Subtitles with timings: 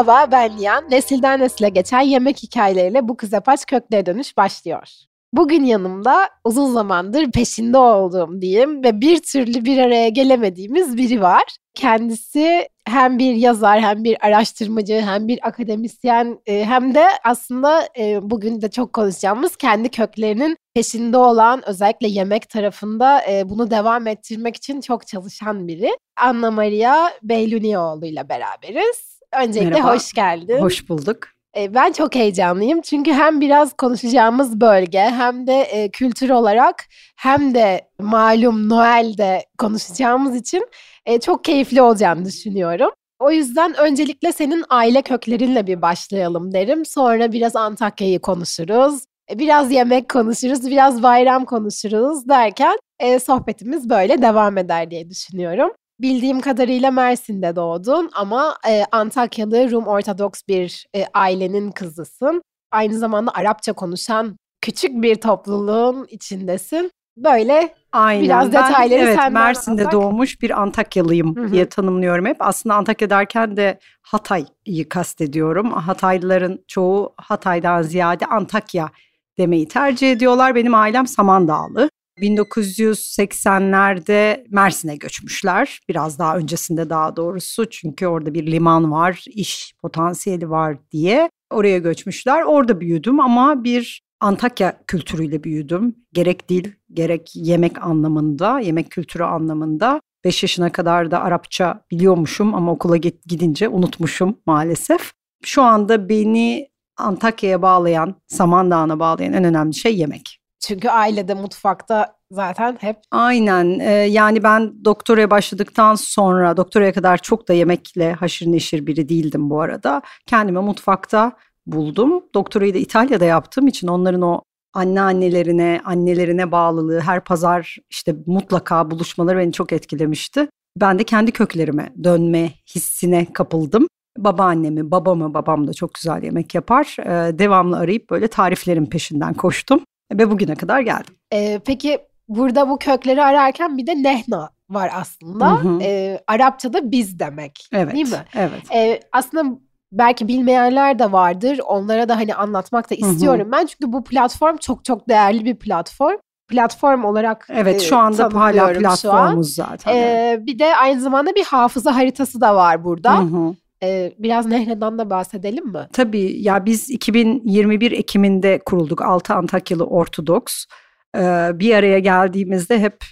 [0.00, 0.90] Merhaba ben Nihan.
[0.90, 4.88] Nesilden nesile geçen yemek hikayeleriyle bu kız yapaç köklere dönüş başlıyor.
[5.32, 11.42] Bugün yanımda uzun zamandır peşinde olduğum diyeyim ve bir türlü bir araya gelemediğimiz biri var.
[11.74, 18.30] Kendisi hem bir yazar hem bir araştırmacı hem bir akademisyen e, hem de aslında e,
[18.30, 24.56] bugün de çok konuşacağımız kendi köklerinin peşinde olan özellikle yemek tarafında e, bunu devam ettirmek
[24.56, 25.90] için çok çalışan biri.
[26.20, 29.19] Anna Maria Beylunioğlu ile beraberiz.
[29.38, 29.94] Öncelikle Merhaba.
[29.94, 30.58] hoş geldin.
[30.58, 31.18] Hoş bulduk.
[31.56, 36.84] E, Ben çok heyecanlıyım çünkü hem biraz konuşacağımız bölge hem de e, kültür olarak
[37.16, 40.68] hem de malum Noel'de konuşacağımız için
[41.06, 42.90] e, çok keyifli olacağını düşünüyorum.
[43.20, 46.86] O yüzden öncelikle senin aile köklerinle bir başlayalım derim.
[46.86, 49.04] Sonra biraz Antakya'yı konuşuruz.
[49.34, 55.70] Biraz yemek konuşuruz, biraz bayram konuşuruz derken e, sohbetimiz böyle devam eder diye düşünüyorum.
[56.02, 62.42] Bildiğim kadarıyla Mersin'de doğdun ama e, Antakyalı Rum Ortodoks bir e, ailenin kızısın.
[62.72, 66.90] Aynı zamanda Arapça konuşan küçük bir topluluğun içindesin.
[67.16, 68.24] Böyle Aynen.
[68.24, 69.92] Biraz Ben, detayları evet, senden Mersin'de alsak.
[69.92, 71.52] doğmuş bir Antakyalıyım Hı hı.
[71.52, 72.36] diye tanımlıyorum hep.
[72.40, 75.72] Aslında Antakya derken de Hatay'ı kastediyorum.
[75.72, 78.90] Hataylıların çoğu Hatay'dan ziyade Antakya
[79.38, 80.54] demeyi tercih ediyorlar.
[80.54, 81.90] Benim ailem Samandağlı.
[82.20, 85.80] 1980'lerde Mersin'e göçmüşler.
[85.88, 87.70] Biraz daha öncesinde daha doğrusu.
[87.70, 91.30] Çünkü orada bir liman var, iş potansiyeli var diye.
[91.50, 92.42] Oraya göçmüşler.
[92.42, 95.96] Orada büyüdüm ama bir Antakya kültürüyle büyüdüm.
[96.12, 100.00] Gerek dil, gerek yemek anlamında, yemek kültürü anlamında.
[100.24, 105.12] 5 yaşına kadar da Arapça biliyormuşum ama okula gidince unutmuşum maalesef.
[105.44, 110.39] Şu anda beni Antakya'ya bağlayan, Samandağ'ına bağlayan en önemli şey yemek.
[110.60, 117.48] Çünkü ailede mutfakta zaten hep Aynen Ee, yani ben doktoraya başladıktan sonra doktoraya kadar çok
[117.48, 120.02] da yemekle haşır neşir biri değildim bu arada.
[120.26, 121.32] Kendimi mutfakta
[121.66, 122.24] buldum.
[122.34, 124.42] Doktorayı da İtalya'da yaptığım için onların o
[124.74, 130.48] anneannelerine, annelerine bağlılığı her pazar işte mutlaka buluşmaları beni çok etkilemişti.
[130.76, 133.86] Ben de kendi köklerime dönme hissine kapıldım.
[134.18, 136.96] Babaannemi, babamı, babam da çok güzel yemek yapar.
[137.00, 139.80] Ee, devamlı arayıp böyle tariflerin peşinden koştum
[140.12, 141.14] ve bugüne kadar geldim.
[141.32, 141.98] e, peki
[142.28, 145.50] burada bu kökleri ararken bir de nehna var aslında.
[145.50, 145.78] Hı hı.
[145.82, 147.94] E, Arapçada biz demek Evet.
[147.94, 148.24] değil mi?
[148.34, 148.62] Evet.
[148.74, 149.58] E, aslında
[149.92, 151.60] belki bilmeyenler de vardır.
[151.66, 153.10] Onlara da hani anlatmak da Hı hı.
[153.10, 153.66] istiyorum ben.
[153.66, 156.16] Çünkü bu platform çok çok değerli bir platform.
[156.48, 158.94] Platform olarak Evet e, şu anda hala tanımlıyorum şu an.
[158.96, 159.92] platformumuz zaten.
[159.96, 160.40] evet.
[160.42, 163.18] E, bir de aynı zamanda bir hafıza haritası da var burada.
[163.18, 163.54] Hı hı.
[163.82, 165.88] E, biraz Nehre'den de bahsedelim mi?
[165.92, 170.64] Tabii ya biz 2021 Ekim'inde kurulduk 6 Antakyalı Ortodoks.
[171.16, 173.04] Ee, bir araya geldiğimizde hep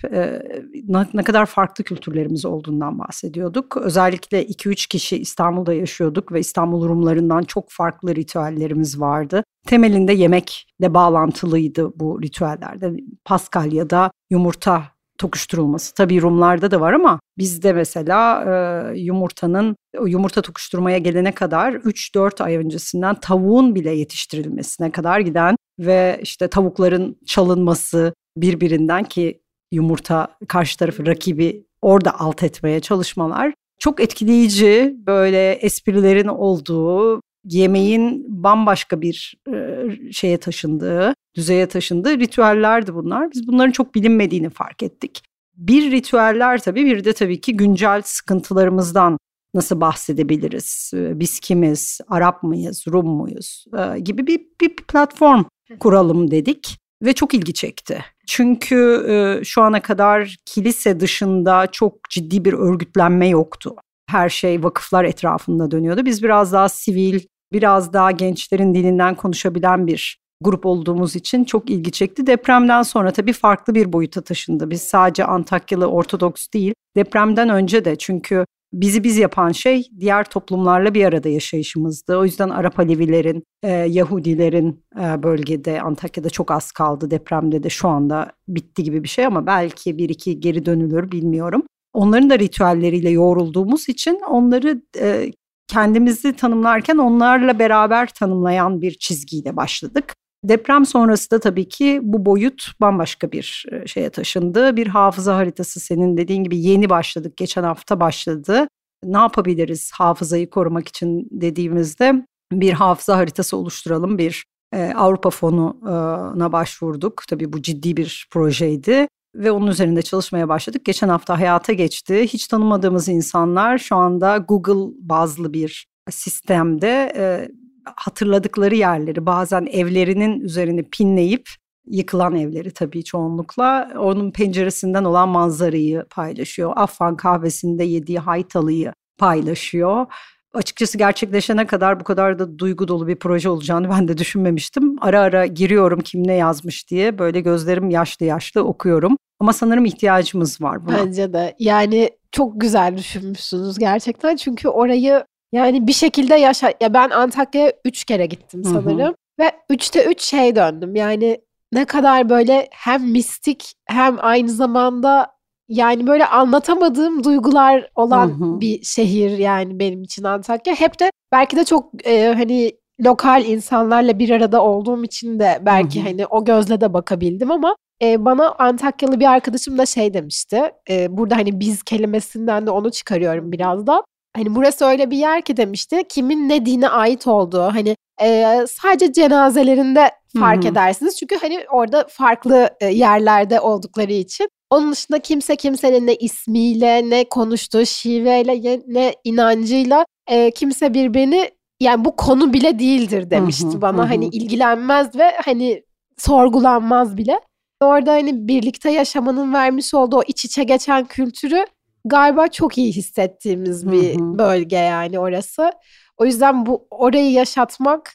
[1.15, 3.77] ne kadar farklı kültürlerimiz olduğundan bahsediyorduk.
[3.77, 9.45] Özellikle 2-3 kişi İstanbul'da yaşıyorduk ve İstanbul Rumlarından çok farklı ritüellerimiz vardı.
[9.67, 12.93] Temelinde yemekle bağlantılıydı bu ritüellerde.
[13.25, 14.83] Paskalya'da yumurta
[15.19, 15.95] tokuşturulması.
[15.95, 22.57] Tabii Rumlarda da var ama bizde mesela e, yumurtanın yumurta tokuşturmaya gelene kadar 3-4 ay
[22.57, 29.41] öncesinden tavuğun bile yetiştirilmesine kadar giden ve işte tavukların çalınması birbirinden ki
[29.73, 39.01] yumurta karşı tarafı rakibi orada alt etmeye çalışmalar çok etkileyici böyle esprilerin olduğu yemeğin bambaşka
[39.01, 43.31] bir e, şeye taşındığı, düzeye taşındığı ritüellerdi bunlar.
[43.33, 45.23] Biz bunların çok bilinmediğini fark ettik.
[45.57, 49.19] Bir ritüeller tabii bir de tabii ki güncel sıkıntılarımızdan
[49.55, 50.91] nasıl bahsedebiliriz?
[50.95, 52.01] E, Biz kimiz?
[52.09, 52.85] Arap mıyız?
[52.89, 53.65] Rum muyuz?
[53.79, 55.45] E, gibi bir, bir platform
[55.81, 58.05] kuralım dedik ve çok ilgi çekti.
[58.27, 63.77] Çünkü e, şu ana kadar kilise dışında çok ciddi bir örgütlenme yoktu.
[64.11, 66.05] Her şey vakıflar etrafında dönüyordu.
[66.05, 67.21] Biz biraz daha sivil,
[67.53, 72.27] biraz daha gençlerin dilinden konuşabilen bir grup olduğumuz için çok ilgi çekti.
[72.27, 74.71] Depremden sonra tabii farklı bir boyuta taşındı.
[74.71, 80.95] Biz sadece Antakyalı Ortodoks değil, depremden önce de çünkü bizi biz yapan şey diğer toplumlarla
[80.95, 82.17] bir arada yaşayışımızdı.
[82.17, 87.11] O yüzden Arap Alevilerin, e, Yahudilerin e, bölgede, Antakya'da çok az kaldı.
[87.11, 91.63] Depremde de şu anda bitti gibi bir şey ama belki bir iki geri dönülür bilmiyorum.
[91.93, 95.33] Onların da ritüelleriyle yoğrulduğumuz için onları e,
[95.69, 100.15] kendimizi tanımlarken onlarla beraber tanımlayan bir çizgiyle başladık.
[100.45, 104.77] Deprem sonrası da tabii ki bu boyut bambaşka bir e, şeye taşındı.
[104.77, 107.37] Bir hafıza haritası senin dediğin gibi yeni başladık.
[107.37, 108.69] Geçen hafta başladı.
[109.05, 114.19] Ne yapabiliriz hafızayı korumak için dediğimizde bir hafıza haritası oluşturalım.
[114.19, 114.45] Bir
[114.75, 117.23] e, Avrupa Fonu'na başvurduk.
[117.29, 120.85] Tabii bu ciddi bir projeydi ve onun üzerinde çalışmaya başladık.
[120.85, 122.23] Geçen hafta hayata geçti.
[122.23, 127.49] Hiç tanımadığımız insanlar şu anda Google bazlı bir sistemde e,
[127.97, 131.49] hatırladıkları yerleri bazen evlerinin üzerine pinleyip
[131.87, 136.73] yıkılan evleri tabii çoğunlukla onun penceresinden olan manzarayı paylaşıyor.
[136.77, 140.07] Afan kahvesinde yediği haytalıyı paylaşıyor.
[140.55, 144.97] Açıkçası gerçekleşene kadar bu kadar da duygu dolu bir proje olacağını ben de düşünmemiştim.
[145.01, 149.17] Ara ara giriyorum kim ne yazmış diye böyle gözlerim yaşlı yaşlı okuyorum.
[149.41, 150.97] Ama sanırım ihtiyacımız var buna.
[150.97, 151.57] Bence de.
[151.59, 154.37] Yani çok güzel düşünmüşsünüz gerçekten.
[154.37, 156.73] Çünkü orayı yani bir şekilde yaşa...
[156.81, 158.99] Ya ben Antakya'ya üç kere gittim sanırım.
[158.99, 159.15] Hı hı.
[159.41, 160.97] Ve üçte üç şey döndüm.
[160.97, 161.41] Yani
[161.73, 168.61] ne kadar böyle hem mistik hem aynı zamanda yani böyle anlatamadığım duygular olan hı hı.
[168.61, 170.75] bir şehir yani benim için Antakya.
[170.75, 172.73] Hep de belki de çok e, hani
[173.05, 176.09] lokal insanlarla bir arada olduğum için de belki hı hı.
[176.09, 180.63] hani o gözle de bakabildim ama e, bana Antakyalı bir arkadaşım da şey demişti.
[180.91, 184.03] E, burada hani biz kelimesinden de onu çıkarıyorum biraz da.
[184.39, 186.03] Hani burası öyle bir yer ki demişti.
[186.09, 190.73] Kimin ne dine ait olduğu hani e, sadece cenazelerinde fark Hı-hı.
[190.73, 191.17] edersiniz.
[191.19, 194.49] Çünkü hani orada farklı e, yerlerde oldukları için.
[194.71, 201.51] Onun dışında kimse kimsenin ne ismiyle, ne konuştuğu şiveyle, ne inancıyla e, kimse birbirini
[201.81, 204.03] yani bu konu bile değildir demişti hı hı, bana.
[204.03, 204.07] Hı.
[204.07, 205.83] Hani ilgilenmez ve hani
[206.19, 207.41] sorgulanmaz bile.
[207.81, 211.65] Orada hani birlikte yaşamanın vermiş olduğu o iç içe geçen kültürü
[212.05, 214.39] galiba çok iyi hissettiğimiz bir hı hı.
[214.39, 215.73] bölge yani orası.
[216.17, 218.13] O yüzden bu orayı yaşatmak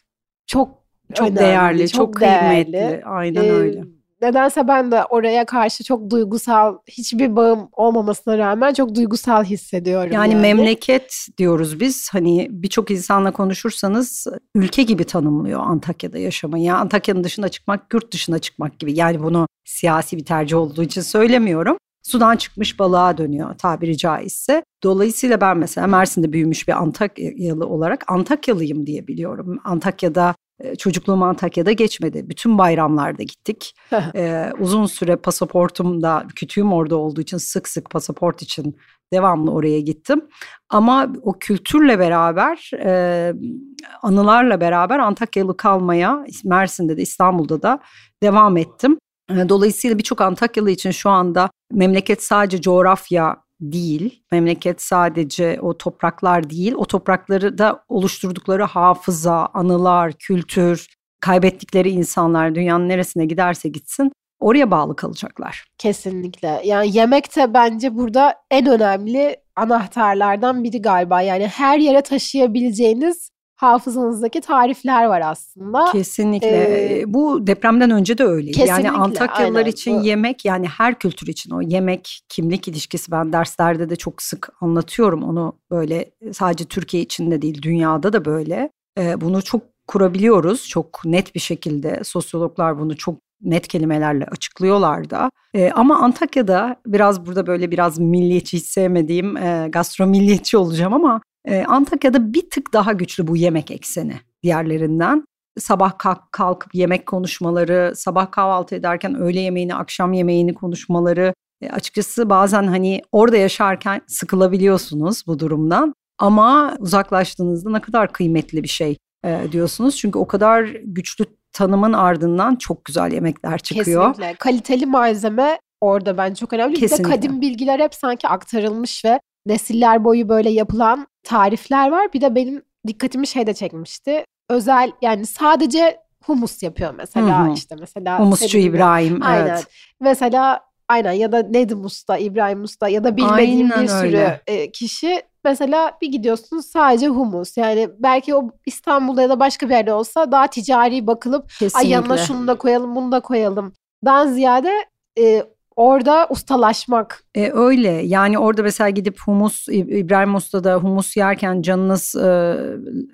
[0.48, 0.84] çok
[1.14, 2.74] çok önemli, değerli, çok, çok kıymetli.
[2.74, 3.06] Değerli.
[3.06, 3.84] Aynen ee, öyle.
[4.24, 10.12] Nedense ben de oraya karşı çok duygusal, hiçbir bağım olmamasına rağmen çok duygusal hissediyorum.
[10.12, 10.42] Yani, yani.
[10.42, 12.10] memleket diyoruz biz.
[12.12, 16.64] Hani birçok insanla konuşursanız ülke gibi tanımlıyor Antakya'da yaşamayı.
[16.64, 18.98] Yani Antakya'nın dışına çıkmak, yurt dışına çıkmak gibi.
[18.98, 24.64] Yani bunu siyasi bir tercih olduğu için söylemiyorum sudan çıkmış balığa dönüyor tabiri caizse.
[24.84, 29.60] Dolayısıyla ben mesela Mersin'de büyümüş bir Antakyalı olarak Antakyalıyım diye biliyorum.
[29.64, 32.30] Antakya'da e, çocukluğum Antakya'da geçmedi.
[32.30, 33.76] Bütün bayramlarda gittik.
[34.16, 36.02] ee, uzun süre pasaportum
[36.36, 38.78] kütüğüm orada olduğu için sık sık pasaport için
[39.14, 40.22] devamlı oraya gittim.
[40.70, 43.34] Ama o kültürle beraber, e,
[44.02, 47.80] anılarla beraber Antakyalı kalmaya Mersin'de de İstanbul'da da
[48.24, 48.98] devam ettim.
[49.30, 56.74] Dolayısıyla birçok Antakyalı için şu anda memleket sadece coğrafya değil, memleket sadece o topraklar değil,
[56.74, 60.88] o toprakları da oluşturdukları hafıza, anılar, kültür,
[61.22, 65.66] kaybettikleri insanlar dünyanın neresine giderse gitsin oraya bağlı kalacaklar.
[65.78, 66.62] Kesinlikle.
[66.66, 71.22] Yani yemek de bence burada en önemli anahtarlardan biri galiba.
[71.22, 73.30] Yani her yere taşıyabileceğiniz
[73.64, 75.86] hafızanızdaki tarifler var aslında.
[75.92, 77.00] Kesinlikle.
[77.00, 78.58] Ee, bu depremden önce de öyleydi.
[78.58, 80.04] Kesinlikle, yani Antakyalılar aynen, için bu.
[80.04, 85.24] yemek yani her kültür için o yemek kimlik ilişkisi ben derslerde de çok sık anlatıyorum
[85.24, 88.70] onu böyle sadece Türkiye içinde değil dünyada da böyle.
[89.00, 95.30] Ee, bunu çok kurabiliyoruz çok net bir şekilde sosyologlar bunu çok net kelimelerle açıklıyorlar da.
[95.54, 101.64] E, ama Antakya'da biraz burada böyle biraz milliyetçi hiç sevmediğim e, gastromilliyetçi olacağım ama e,
[101.64, 105.26] Antakya'da bir tık daha güçlü bu yemek ekseni diğerlerinden.
[105.60, 111.34] Sabah kalk, kalkıp yemek konuşmaları, sabah kahvaltı ederken öğle yemeğini, akşam yemeğini konuşmaları.
[111.62, 115.94] E, açıkçası bazen hani orada yaşarken sıkılabiliyorsunuz bu durumdan.
[116.20, 119.96] Ama uzaklaştığınızda ne kadar kıymetli bir şey e, diyorsunuz.
[119.98, 124.14] Çünkü o kadar güçlü tanımın ardından çok güzel yemekler çıkıyor.
[124.14, 124.36] Kesinlikle.
[124.36, 126.74] Kaliteli malzeme orada ben çok önemli.
[126.74, 127.04] Kesinlikle.
[127.04, 132.14] Bir de kadim bilgiler hep sanki aktarılmış ve nesiller boyu böyle yapılan tarifler var.
[132.14, 134.26] Bir de benim dikkatimi şey de çekmişti.
[134.50, 137.54] Özel yani sadece humus yapıyor mesela Hı-hı.
[137.54, 138.20] işte mesela.
[138.20, 139.48] Humusçu İbrahim aynen.
[139.48, 139.68] evet.
[140.02, 144.72] Mesela aynen ya da Nedim Usta, İbrahim Usta ya da bilmediğim aynen bir sürü öyle.
[144.74, 147.58] kişi mesela bir gidiyorsunuz sadece humus.
[147.58, 151.80] Yani belki o İstanbul'da ya da başka bir yerde olsa daha ticari bakılıp Kesinlikle.
[151.80, 153.74] ay yanına şunu da koyalım bunu da koyalım.
[154.06, 154.72] Dan ziyade
[155.20, 155.44] e,
[155.76, 157.24] orada ustalaşmak.
[157.36, 162.58] E, öyle yani orada mesela gidip humus İbrahim Usta'da humus yerken canınız e,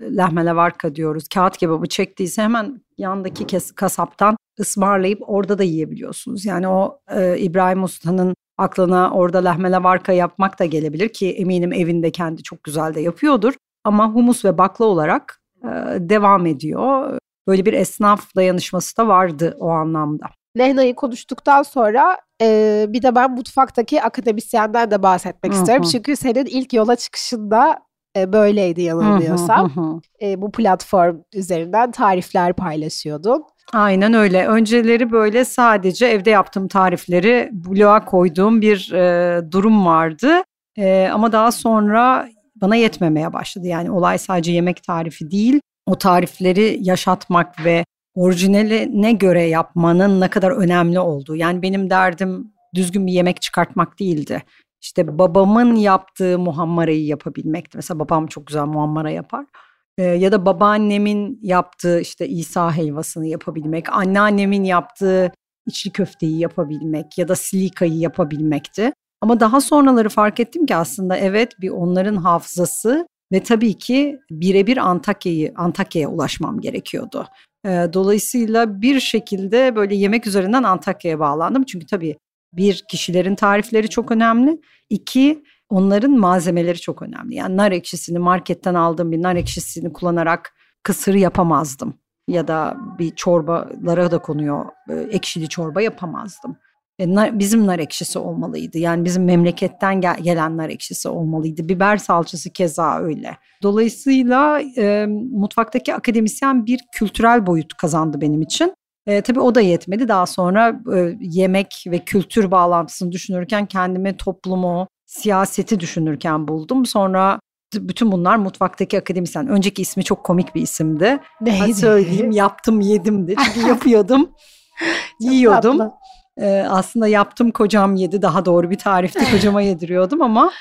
[0.01, 6.46] lahme lavarka diyoruz kağıt kebabı çektiyse hemen yandaki kes, kasaptan ısmarlayıp orada da yiyebiliyorsunuz.
[6.46, 12.12] Yani o e, İbrahim Usta'nın aklına orada lahme lavarka yapmak da gelebilir ki eminim evinde
[12.12, 13.54] kendi çok güzel de yapıyordur.
[13.84, 15.68] Ama humus ve bakla olarak e,
[16.00, 17.18] devam ediyor.
[17.48, 20.25] Böyle bir esnaf dayanışması da vardı o anlamda.
[20.58, 25.60] Lehna'yı konuştuktan sonra e, bir de ben mutfaktaki akademisyenden de bahsetmek Hı-hı.
[25.60, 25.86] istiyorum.
[25.91, 27.79] Çünkü senin ilk yola çıkışında
[28.18, 30.01] e, böyleydi yanılmıyorsam.
[30.22, 33.44] E, bu platform üzerinden tarifler paylaşıyordun.
[33.74, 34.48] Aynen öyle.
[34.48, 40.29] Önceleri böyle sadece evde yaptığım tarifleri bloğa koyduğum bir e, durum vardı.
[40.77, 43.68] E, ama daha sonra bana yetmemeye başladı.
[43.68, 47.86] Yani olay sadece yemek tarifi değil, o tarifleri yaşatmak ve
[48.19, 51.35] orijinaline göre yapmanın ne kadar önemli olduğu.
[51.35, 54.43] Yani benim derdim düzgün bir yemek çıkartmak değildi.
[54.81, 57.77] İşte babamın yaptığı muhammarayı yapabilmekti.
[57.77, 59.45] Mesela babam çok güzel muhammara yapar.
[59.97, 65.31] Ee, ya da babaannemin yaptığı işte İsa helvasını yapabilmek, anneannemin yaptığı
[65.67, 68.91] içli köfteyi yapabilmek ya da silikayı yapabilmekti.
[69.21, 74.77] Ama daha sonraları fark ettim ki aslında evet bir onların hafızası ve tabii ki birebir
[74.77, 77.25] Antakya'yı Antakya'ya ulaşmam gerekiyordu.
[77.66, 81.63] Dolayısıyla bir şekilde böyle yemek üzerinden Antakya'ya bağlandım.
[81.63, 82.18] Çünkü tabii
[82.54, 84.62] bir kişilerin tarifleri çok önemli.
[84.89, 87.36] İki onların malzemeleri çok önemli.
[87.36, 91.94] Yani nar ekşisini marketten aldığım bir nar ekşisini kullanarak kısır yapamazdım.
[92.28, 96.58] Ya da bir çorbalara da konuyor ekşili çorba yapamazdım.
[97.00, 98.77] E, bizim nar ekşisi olmalıydı.
[98.77, 101.70] Yani bizim memleketten gel- gelen nar ekşisi olmalıydı.
[101.70, 103.38] Biber salçası keza öyle.
[103.63, 108.74] Dolayısıyla e, mutfaktaki akademisyen bir kültürel boyut kazandı benim için.
[109.08, 110.08] E, tabii o da yetmedi.
[110.08, 116.86] Daha sonra e, yemek ve kültür bağlantısını düşünürken kendimi toplumu, siyaseti düşünürken buldum.
[116.86, 117.39] Sonra
[117.75, 119.48] bütün bunlar mutfaktaki akademisyen.
[119.48, 121.20] Önceki ismi çok komik bir isimdi.
[121.41, 121.63] Neydi?
[121.68, 123.36] Ben söyleyeyim yaptım yedimdi.
[123.46, 124.29] Çünkü yapıyordum,
[125.20, 125.77] yiyordum.
[125.77, 125.91] Tatlı.
[126.41, 130.51] Ee, aslında yaptım kocam yedi daha doğru bir tarifti kocama yediriyordum ama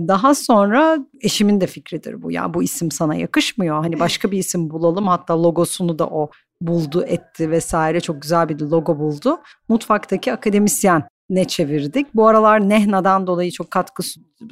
[0.00, 4.70] daha sonra eşimin de fikridir bu ya bu isim sana yakışmıyor hani başka bir isim
[4.70, 9.40] bulalım hatta logosunu da o buldu etti vesaire çok güzel bir logo buldu.
[9.68, 12.14] Mutfaktaki akademisyen ne çevirdik.
[12.14, 14.02] Bu aralar Nehna'dan dolayı çok katkı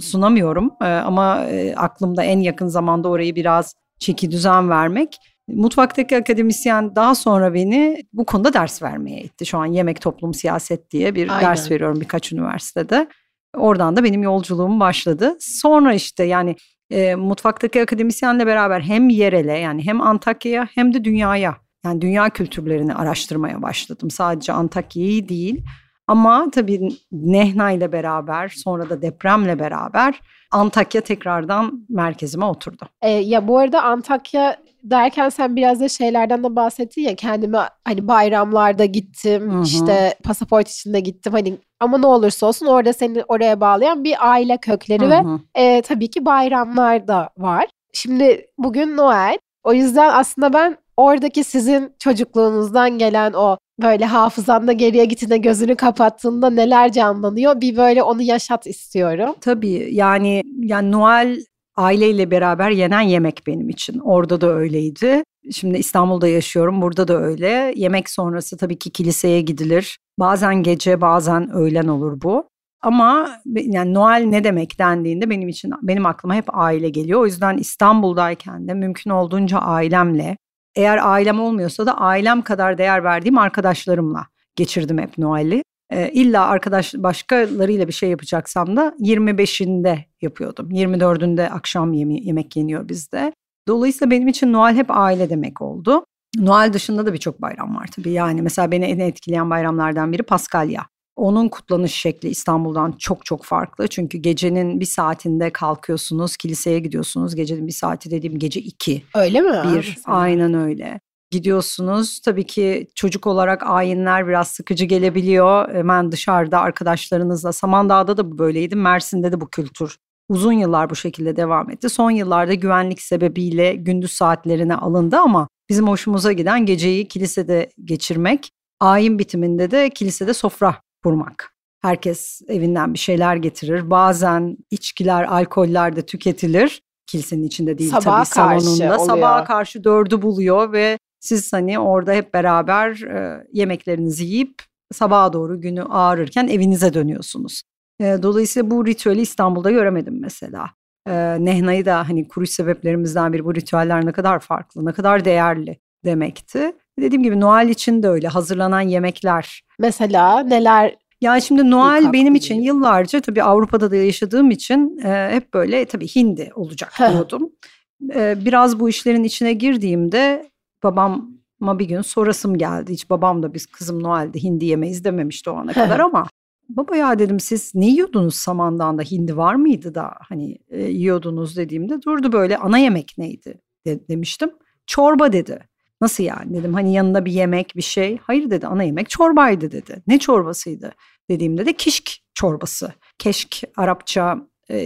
[0.01, 5.17] sunamıyorum ee, ama e, aklımda en yakın zamanda orayı biraz çeki düzen vermek.
[5.49, 9.47] Mutfaktaki akademisyen daha sonra beni bu konuda ders vermeye itti.
[9.47, 11.51] Şu an yemek toplum siyaset diye bir Aynen.
[11.51, 13.09] ders veriyorum birkaç üniversitede.
[13.57, 15.37] Oradan da benim yolculuğum başladı.
[15.41, 16.57] Sonra işte yani
[16.91, 22.95] e, mutfaktaki akademisyenle beraber hem yerele yani hem Antakya'ya hem de dünyaya yani dünya kültürlerini
[22.95, 24.11] araştırmaya başladım.
[24.11, 25.65] Sadece Antakya'yı değil
[26.07, 30.21] ama tabii Nehna ile beraber sonra da depremle beraber
[30.51, 32.85] Antakya tekrardan merkezime oturdu.
[33.03, 38.09] E, ya bu arada Antakya derken sen biraz da şeylerden de bahsettin ya kendime hani
[38.09, 39.63] bayramlarda gittim Hı-hı.
[39.63, 44.57] işte pasaport içinde gittim hani ama ne olursa olsun orada seni oraya bağlayan bir aile
[44.57, 45.41] kökleri Hı-hı.
[45.57, 47.67] ve e, tabii ki bayramlar da var.
[47.93, 55.05] Şimdi bugün Noel o yüzden aslında ben oradaki sizin çocukluğunuzdan gelen o böyle hafızanda geriye
[55.05, 59.35] gittiğinde gözünü kapattığında neler canlanıyor bir böyle onu yaşat istiyorum.
[59.41, 61.39] Tabii yani yani Noel
[61.77, 63.99] aileyle beraber yenen yemek benim için.
[63.99, 65.25] Orada da öyleydi.
[65.53, 66.83] Şimdi İstanbul'da yaşıyorum.
[66.83, 67.73] Burada da öyle.
[67.77, 69.99] Yemek sonrası tabii ki kiliseye gidilir.
[70.19, 72.49] Bazen gece, bazen öğlen olur bu.
[72.83, 77.21] Ama yani Noel ne demek dendiğinde benim için benim aklıma hep aile geliyor.
[77.21, 80.37] O yüzden İstanbul'dayken de mümkün olduğunca ailemle,
[80.77, 84.27] eğer ailem olmuyorsa da ailem kadar değer verdiğim arkadaşlarımla
[84.57, 85.63] geçirdim hep Noel'i.
[85.93, 90.71] E, illa arkadaş başkalarıyla bir şey yapacaksam da 25'inde yapıyordum.
[90.71, 93.33] 24'ünde akşam yeme- yemek yeniyor bizde.
[93.69, 96.05] Dolayısıyla benim için Noel hep aile demek oldu.
[96.37, 98.11] Noel dışında da birçok bayram var tabii.
[98.11, 100.87] Yani mesela beni en etkileyen bayramlardan biri Paskalya.
[101.17, 103.89] Onun kutlanış şekli İstanbul'dan çok çok farklı.
[103.89, 107.35] Çünkü gecenin bir saatinde kalkıyorsunuz, kiliseye gidiyorsunuz.
[107.35, 109.03] Gecenin bir saati dediğim gece iki.
[109.15, 109.63] Öyle mi?
[109.75, 111.01] Bir, aynen öyle
[111.33, 112.21] gidiyorsunuz.
[112.21, 115.75] Tabii ki çocuk olarak ayinler biraz sıkıcı gelebiliyor.
[115.75, 117.53] Hemen dışarıda arkadaşlarınızla.
[117.53, 118.77] Samandağ'da da bu böyleydi.
[118.77, 119.97] Mersin'de de bu kültür
[120.29, 121.89] uzun yıllar bu şekilde devam etti.
[121.89, 129.19] Son yıllarda güvenlik sebebiyle gündüz saatlerine alındı ama bizim hoşumuza giden geceyi kilisede geçirmek, ayin
[129.19, 131.53] bitiminde de kilisede sofra kurmak.
[131.83, 133.91] Herkes evinden bir şeyler getirir.
[133.91, 136.83] Bazen içkiler, alkoller de tüketilir.
[137.07, 138.85] Kilisenin içinde değil Sabaha tabii salonunda.
[138.85, 138.99] Oluyor.
[138.99, 144.63] Sabaha karşı dördü buluyor ve siz hani orada hep beraber e, yemeklerinizi yiyip
[144.93, 147.63] sabaha doğru günü ağrırken evinize dönüyorsunuz.
[148.01, 150.71] E, dolayısıyla bu ritüeli İstanbul'da göremedim mesela.
[151.09, 151.13] E,
[151.45, 156.73] Nehna'yı da hani kuruş sebeplerimizden biri bu ritüeller ne kadar farklı, ne kadar değerli demekti.
[156.99, 159.63] Dediğim gibi Noel için de öyle hazırlanan yemekler.
[159.79, 165.55] Mesela neler ya şimdi Noel benim için yıllarca tabii Avrupa'da da yaşadığım için e, hep
[165.55, 167.53] böyle tabii hindi olacak diyordum.
[168.15, 170.52] e, biraz bu işlerin içine girdiğimde
[170.83, 172.93] babama bir gün sorasım geldi.
[172.93, 176.27] Hiç babam da biz kızım Noel'de hindi yemeyiz dememişti o ana kadar ama
[176.69, 181.57] baba ya dedim siz ne yiyordunuz samandan da hindi var mıydı da hani e, yiyordunuz
[181.57, 184.51] dediğimde durdu böyle ana yemek neydi de, demiştim.
[184.87, 185.69] Çorba dedi.
[186.01, 188.19] Nasıl yani dedim hani yanında bir yemek bir şey.
[188.23, 190.03] Hayır dedi ana yemek çorbaydı dedi.
[190.07, 190.93] Ne çorbasıydı
[191.31, 192.93] dediğimde de kişk çorbası.
[193.19, 194.39] Keşk Arapça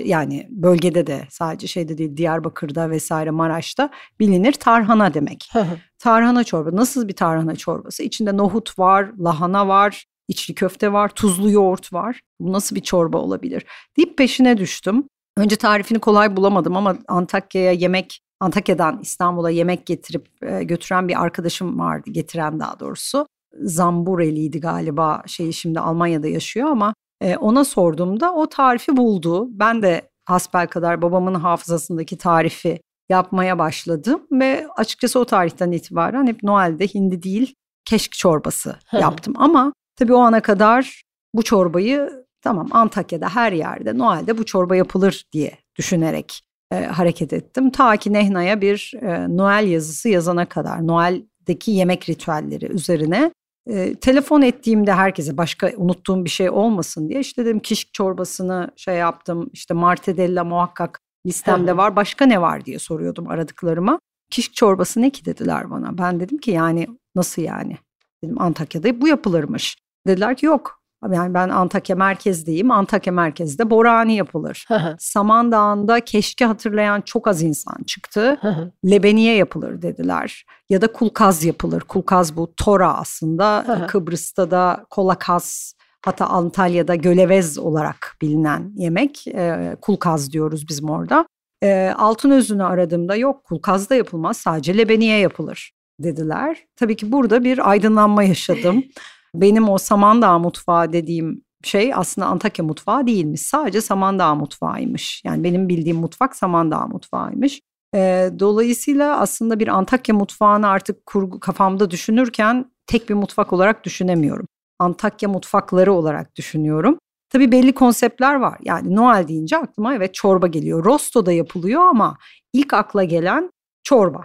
[0.05, 3.91] yani bölgede de sadece şeyde değil Diyarbakır'da vesaire Maraş'ta
[4.21, 5.51] bilinir tarhana demek.
[5.99, 8.03] tarhana çorba nasıl bir tarhana çorbası?
[8.03, 12.21] İçinde nohut var, lahana var, içli köfte var, tuzlu yoğurt var.
[12.41, 13.65] Bu nasıl bir çorba olabilir?
[13.97, 15.05] Deyip peşine düştüm.
[15.37, 20.29] Önce tarifini kolay bulamadım ama Antakya'ya yemek Antakya'dan İstanbul'a yemek getirip
[20.63, 23.27] götüren bir arkadaşım vardı, getiren daha doğrusu.
[23.61, 29.49] Zambureli'ydi galiba şeyi şimdi Almanya'da yaşıyor ama e, ona sorduğumda o tarifi buldu.
[29.51, 36.43] Ben de hasbel kadar babamın hafızasındaki tarifi yapmaya başladım ve açıkçası o tarihten itibaren hep
[36.43, 37.55] Noel'de hindi değil
[37.85, 39.35] keşk çorbası yaptım.
[39.37, 41.03] Ama tabii o ana kadar
[41.35, 46.43] bu çorbayı tamam Antakya'da her yerde Noel'de bu çorba yapılır diye düşünerek
[46.73, 47.71] e, hareket ettim.
[47.71, 53.33] Ta ki Nehna'ya bir e, Noel yazısı yazana kadar Noel'deki yemek ritüelleri üzerine
[53.67, 58.97] e, telefon ettiğimde herkese başka unuttuğum bir şey olmasın diye işte dedim kişk çorbasını şey
[58.97, 64.01] yaptım işte martedella muhakkak listemde var başka ne var diye soruyordum aradıklarıma.
[64.31, 65.99] Kişk çorbası ne ki dediler bana.
[65.99, 67.79] Ben dedim ki yani nasıl yani?
[68.25, 69.77] Dedim Antakya'da bu yapılırmış.
[70.07, 70.81] Dediler ki yok
[71.13, 72.71] yani ben Antakya merkezdeyim.
[72.71, 74.67] Antakya merkezde borani yapılır.
[74.99, 78.39] Samandağ'ında keşke hatırlayan çok az insan çıktı.
[78.85, 80.45] Lebeniye yapılır dediler.
[80.69, 81.81] Ya da kulkaz yapılır.
[81.81, 83.65] Kulkaz bu tora aslında.
[83.87, 85.75] Kıbrıs'ta da kolakaz
[86.05, 89.27] hatta Antalya'da gölevez olarak bilinen yemek.
[89.27, 91.27] E, kulkaz diyoruz bizim orada.
[91.63, 96.59] E, altın özünü aradığımda yok kulkaz da yapılmaz sadece lebeniye yapılır dediler.
[96.77, 98.85] Tabii ki burada bir aydınlanma yaşadım.
[99.41, 103.41] benim o Samandağ mutfağı dediğim şey aslında Antakya mutfağı değilmiş.
[103.41, 105.23] Sadece Samandağ mutfağıymış.
[105.25, 107.61] Yani benim bildiğim mutfak Samandağ mutfağıymış.
[107.95, 114.47] E, dolayısıyla aslında bir Antakya mutfağını artık kurgu kafamda düşünürken tek bir mutfak olarak düşünemiyorum.
[114.79, 116.99] Antakya mutfakları olarak düşünüyorum.
[117.31, 118.59] Tabii belli konseptler var.
[118.63, 120.85] Yani Noel deyince aklıma evet çorba geliyor.
[120.85, 122.17] Rosto da yapılıyor ama
[122.53, 123.51] ilk akla gelen
[123.85, 124.23] çorba.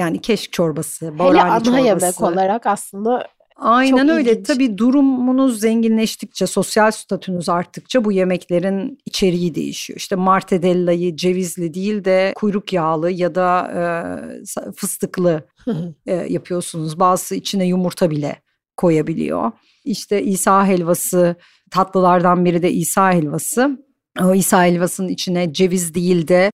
[0.00, 1.86] Yani keşk çorbası, borani Hele ana çorbası.
[1.86, 3.28] yemek olarak aslında
[3.62, 4.30] Aynen Çok öyle.
[4.32, 4.46] Ilginç.
[4.46, 9.96] Tabii durumunuz zenginleştikçe, sosyal statünüz arttıkça bu yemeklerin içeriği değişiyor.
[9.96, 15.46] İşte martedellayı cevizli değil de kuyruk yağlı ya da e, fıstıklı
[16.06, 17.00] e, yapıyorsunuz.
[17.00, 18.42] Bazısı içine yumurta bile
[18.76, 19.52] koyabiliyor.
[19.84, 21.36] İşte İsa helvası
[21.70, 23.78] tatlılardan biri de İsa helvası.
[24.20, 26.50] O İsa helvasının içine ceviz değil de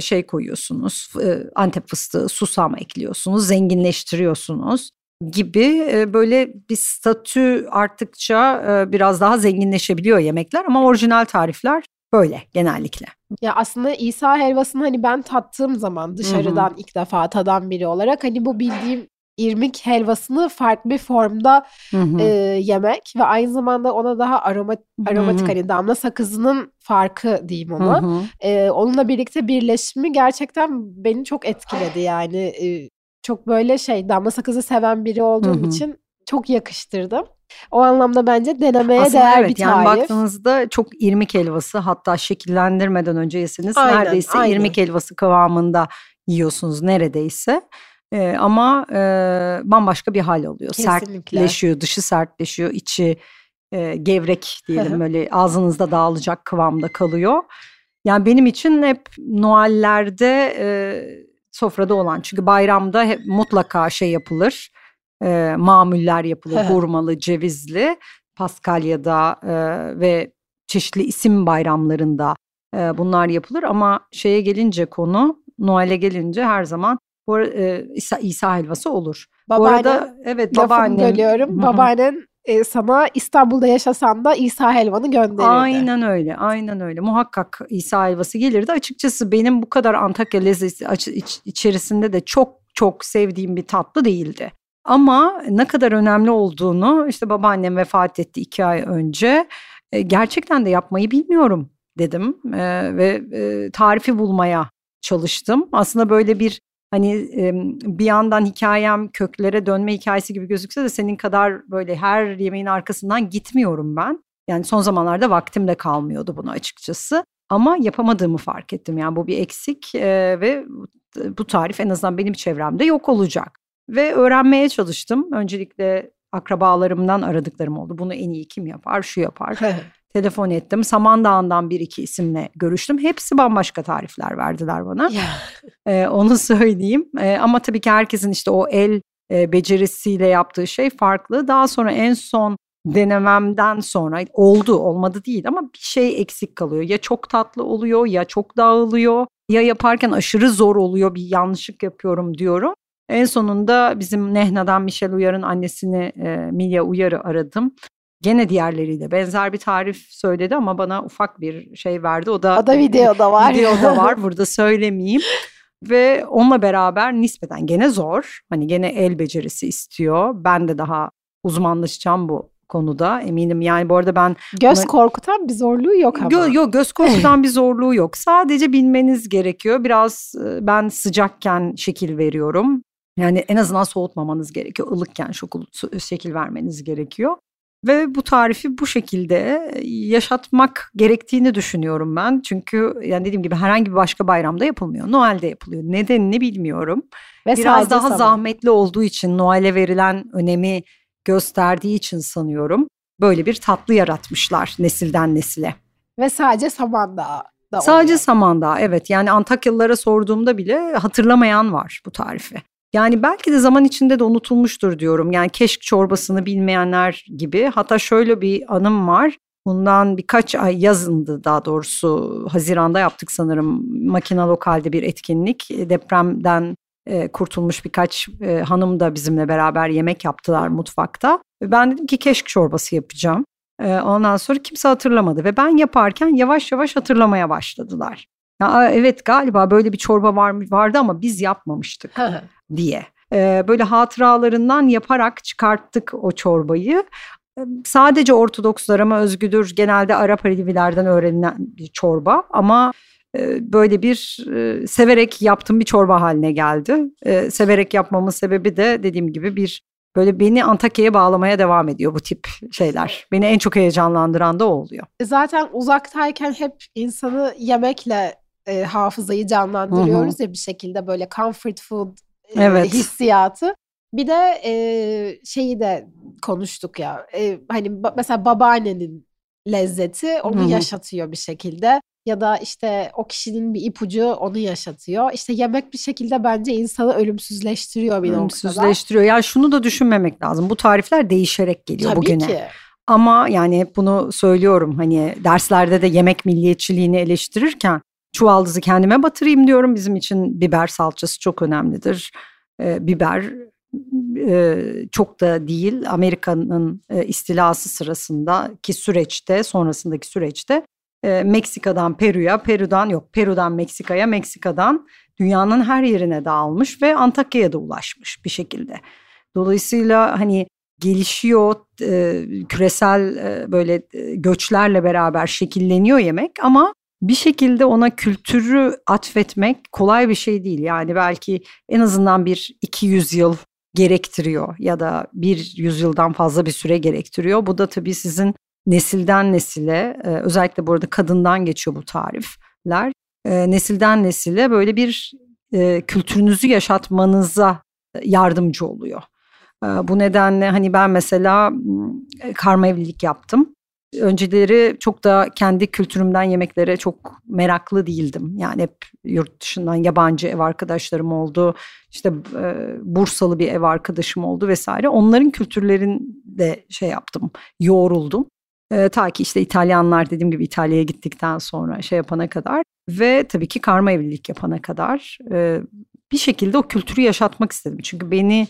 [0.00, 1.12] şey koyuyorsunuz.
[1.54, 4.90] Antep fıstığı, susam ekliyorsunuz, zenginleştiriyorsunuz
[5.30, 13.06] gibi böyle bir statü arttıkça biraz daha zenginleşebiliyor yemekler ama orijinal tarifler böyle genellikle.
[13.42, 16.78] Ya aslında İsa helvasını hani ben tattığım zaman dışarıdan Hı-hı.
[16.78, 21.66] ilk defa tadan biri olarak hani bu bildiğim irmik helvasını farklı bir formda
[22.20, 22.24] e,
[22.62, 28.22] yemek ve aynı zamanda ona daha aromat, aromatik hani damla sakızının farkı diyeyim ona.
[28.40, 30.70] E, onunla birlikte birleşimi gerçekten
[31.04, 32.36] beni çok etkiledi yani.
[32.38, 32.88] E,
[33.24, 35.66] çok böyle şey damla sakızı seven biri olduğum Hı-hı.
[35.66, 37.26] için çok yakıştırdım.
[37.70, 39.86] O anlamda bence denemeye Aslında değer evet, bir tarif.
[39.86, 44.54] Yani baktığınızda çok irmik helvası hatta şekillendirmeden önce yeseniz aynen, neredeyse aynen.
[44.54, 45.88] irmik helvası kıvamında
[46.26, 47.62] yiyorsunuz neredeyse.
[48.12, 48.98] Ee, ama e,
[49.64, 50.44] bambaşka bir hal.
[50.58, 50.82] Kesinlikle.
[50.82, 53.16] Sertleşiyor, dışı sertleşiyor, içi
[53.72, 57.42] e, gevrek diyelim böyle ağzınızda dağılacak kıvamda kalıyor.
[58.04, 60.66] Yani benim için hep Noel'lerde e,
[61.54, 62.20] sofrada olan.
[62.20, 64.70] Çünkü bayramda hep mutlaka şey yapılır.
[65.22, 66.64] E, mamuller yapılır.
[66.64, 67.96] hurmalı, cevizli.
[68.36, 69.54] Paskalya'da e,
[70.00, 70.32] ve
[70.66, 72.34] çeşitli isim bayramlarında
[72.76, 73.62] e, bunlar yapılır.
[73.62, 79.24] Ama şeye gelince konu, Noel'e gelince her zaman bu e, İsa, İsa helvası olur.
[79.48, 81.12] Babaanne, bu arada evet babaannem.
[81.12, 81.62] bölüyorum.
[81.62, 85.42] Babaannen e, sana İstanbul'da yaşasan da İsa helvanı gönderirdi.
[85.42, 87.00] Aynen öyle, aynen öyle.
[87.00, 88.72] Muhakkak İsa helvası gelirdi.
[88.72, 94.52] Açıkçası benim bu kadar Antakya lezzeti iç, içerisinde de çok çok sevdiğim bir tatlı değildi.
[94.84, 99.48] Ama ne kadar önemli olduğunu işte babaannem vefat etti iki ay önce.
[99.92, 105.68] E, gerçekten de yapmayı bilmiyorum dedim e, ve e, tarifi bulmaya çalıştım.
[105.72, 106.60] Aslında böyle bir
[106.94, 107.28] hani
[107.82, 113.30] bir yandan hikayem köklere dönme hikayesi gibi gözükse de senin kadar böyle her yemeğin arkasından
[113.30, 114.24] gitmiyorum ben.
[114.48, 117.24] Yani son zamanlarda vaktim de kalmıyordu buna açıkçası.
[117.48, 118.98] Ama yapamadığımı fark ettim.
[118.98, 120.64] Yani bu bir eksik ve
[121.38, 123.60] bu tarif en azından benim çevremde yok olacak.
[123.88, 125.32] Ve öğrenmeye çalıştım.
[125.32, 127.98] Öncelikle akrabalarımdan aradıklarım oldu.
[127.98, 129.58] Bunu en iyi kim yapar, şu yapar
[130.14, 130.84] telefon ettim.
[130.84, 132.98] Samandağ'ından bir iki isimle görüştüm.
[132.98, 135.10] Hepsi bambaşka tarifler verdiler bana.
[135.86, 137.08] Ee, onu söyleyeyim.
[137.20, 139.00] Ee, ama tabii ki herkesin işte o el
[139.30, 141.48] e, becerisiyle yaptığı şey farklı.
[141.48, 146.82] Daha sonra en son denememden sonra oldu olmadı değil ama bir şey eksik kalıyor.
[146.82, 152.38] Ya çok tatlı oluyor ya çok dağılıyor ya yaparken aşırı zor oluyor bir yanlışlık yapıyorum
[152.38, 152.74] diyorum.
[153.08, 157.74] En sonunda bizim Nehna'dan Michel Uyar'ın annesini e, Milya Uyar'ı aradım.
[158.24, 162.30] Gene diğerleriyle benzer bir tarif söyledi ama bana ufak bir şey verdi.
[162.30, 163.54] O da, o da videoda var.
[163.54, 165.20] Videoda var burada söylemeyeyim.
[165.82, 168.40] Ve onunla beraber nispeten gene zor.
[168.50, 170.34] Hani gene el becerisi istiyor.
[170.34, 171.10] Ben de daha
[171.42, 173.60] uzmanlaşacağım bu konuda eminim.
[173.60, 174.36] Yani bu arada ben...
[174.60, 174.86] Göz buna...
[174.86, 176.30] korkutan bir zorluğu yok ama.
[176.32, 178.16] Yok yo, göz korkutan bir zorluğu yok.
[178.16, 179.84] Sadece bilmeniz gerekiyor.
[179.84, 182.82] Biraz ben sıcakken şekil veriyorum.
[183.18, 184.96] Yani en azından soğutmamanız gerekiyor.
[184.96, 185.64] Ilıkken şokul,
[185.98, 187.36] şekil vermeniz gerekiyor.
[187.86, 192.40] Ve bu tarifi bu şekilde yaşatmak gerektiğini düşünüyorum ben.
[192.40, 195.12] Çünkü yani dediğim gibi herhangi bir başka bayramda yapılmıyor.
[195.12, 195.82] Noel'de yapılıyor.
[195.82, 197.02] Nedenini bilmiyorum.
[197.46, 198.18] Ve Biraz daha sabah.
[198.18, 200.82] zahmetli olduğu için Noel'e verilen önemi
[201.24, 202.88] gösterdiği için sanıyorum.
[203.20, 205.74] Böyle bir tatlı yaratmışlar nesilden nesile.
[206.18, 207.42] Ve sadece Samandağ
[207.72, 208.18] da Sadece oluyor.
[208.18, 212.56] Samandağ evet yani Antakyalılara sorduğumda bile hatırlamayan var bu tarifi.
[212.94, 215.32] Yani belki de zaman içinde de unutulmuştur diyorum.
[215.32, 217.70] Yani keşk çorbasını bilmeyenler gibi.
[217.74, 219.38] Hatta şöyle bir anım var.
[219.66, 222.40] Bundan birkaç ay yazındı daha doğrusu.
[222.50, 225.68] Haziranda yaptık sanırım makina lokalde bir etkinlik.
[225.70, 226.76] Depremden
[227.06, 231.42] e, kurtulmuş birkaç e, hanım da bizimle beraber yemek yaptılar mutfakta.
[231.62, 233.44] Ben dedim ki keşk çorbası yapacağım.
[233.80, 238.26] E, ondan sonra kimse hatırlamadı ve ben yaparken yavaş yavaş hatırlamaya başladılar.
[238.60, 242.10] Ya, evet galiba böyle bir çorba var vardı ama biz yapmamıştık
[242.76, 243.06] diye.
[243.32, 247.04] Ee, böyle hatıralarından yaparak çıkarttık o çorbayı.
[247.84, 249.74] Sadece Ortodokslara mı özgüdür?
[249.76, 252.92] Genelde Arap Alevilerden öğrenilen bir çorba ama
[253.36, 256.96] e, böyle bir e, severek yaptığım bir çorba haline geldi.
[257.22, 259.82] E, severek yapmamın sebebi de dediğim gibi bir
[260.16, 263.26] böyle beni Antakya'ya bağlamaya devam ediyor bu tip şeyler.
[263.32, 265.06] Beni en çok heyecanlandıran da o oluyor.
[265.22, 268.34] Zaten uzaktayken hep insanı yemekle
[268.66, 270.42] e, hafızayı canlandırıyoruz Hı-hı.
[270.42, 272.94] ya bir şekilde böyle comfort food e, evet.
[272.94, 273.74] hissiyatı.
[274.14, 274.74] Bir de e,
[275.44, 276.08] şeyi de
[276.42, 279.26] konuştuk ya e, hani ba- mesela babaannenin
[279.72, 280.70] lezzeti onu Hı-hı.
[280.70, 285.30] yaşatıyor bir şekilde ya da işte o kişinin bir ipucu onu yaşatıyor.
[285.32, 288.42] İşte yemek bir şekilde bence insanı ölümsüzleştiriyor bir ölümsüzleştiriyor.
[288.42, 288.86] noktada.
[288.86, 289.24] Ölümsüzleştiriyor.
[289.24, 290.70] Ya şunu da düşünmemek lazım.
[290.70, 292.46] Bu tarifler değişerek geliyor Tabii bugüne.
[292.46, 292.60] Ki.
[293.06, 298.00] Ama yani hep bunu söylüyorum hani derslerde de yemek milliyetçiliğini eleştirirken
[298.34, 299.94] çuvaldızı kendime batırayım diyorum.
[299.94, 302.32] Bizim için biber salçası çok önemlidir.
[302.82, 303.44] E, biber
[304.38, 304.78] e,
[305.12, 310.82] çok da değil Amerika'nın e, istilası sırasındaki süreçte sonrasındaki süreçte
[311.24, 315.06] e, Meksika'dan Peru'ya, Peru'dan yok Peru'dan Meksika'ya, Meksika'dan
[315.40, 319.00] dünyanın her yerine dağılmış ve Antakya'ya da ulaşmış bir şekilde.
[319.56, 320.66] Dolayısıyla hani
[321.00, 328.96] gelişiyor e, küresel e, böyle e, göçlerle beraber şekilleniyor yemek ama bir şekilde ona kültürü
[329.06, 330.78] atfetmek kolay bir şey değil.
[330.78, 333.56] Yani belki en azından bir 200 yıl
[333.94, 337.66] gerektiriyor ya da bir yüzyıldan fazla bir süre gerektiriyor.
[337.66, 338.54] Bu da tabii sizin
[338.86, 343.12] nesilden nesile e, özellikle burada kadından geçiyor bu tarifler.
[343.44, 345.32] E, nesilden nesile böyle bir
[345.72, 347.82] e, kültürünüzü yaşatmanıza
[348.22, 349.22] yardımcı oluyor.
[350.02, 351.72] Bu nedenle hani ben mesela
[352.54, 353.73] karma evlilik yaptım
[354.20, 358.54] önceleri çok da kendi kültürümden yemeklere çok meraklı değildim.
[358.58, 361.74] Yani hep yurt dışından yabancı ev arkadaşlarım oldu.
[362.10, 365.08] İşte e, Bursalı bir ev arkadaşım oldu vesaire.
[365.08, 367.50] Onların kültürlerinde şey yaptım,
[367.80, 368.46] yoğruldum.
[368.92, 373.68] E, ta ki işte İtalyanlar dediğim gibi İtalya'ya gittikten sonra şey yapana kadar ve tabii
[373.68, 375.80] ki karma evlilik yapana kadar e,
[376.32, 377.98] bir şekilde o kültürü yaşatmak istedim.
[378.02, 378.66] Çünkü beni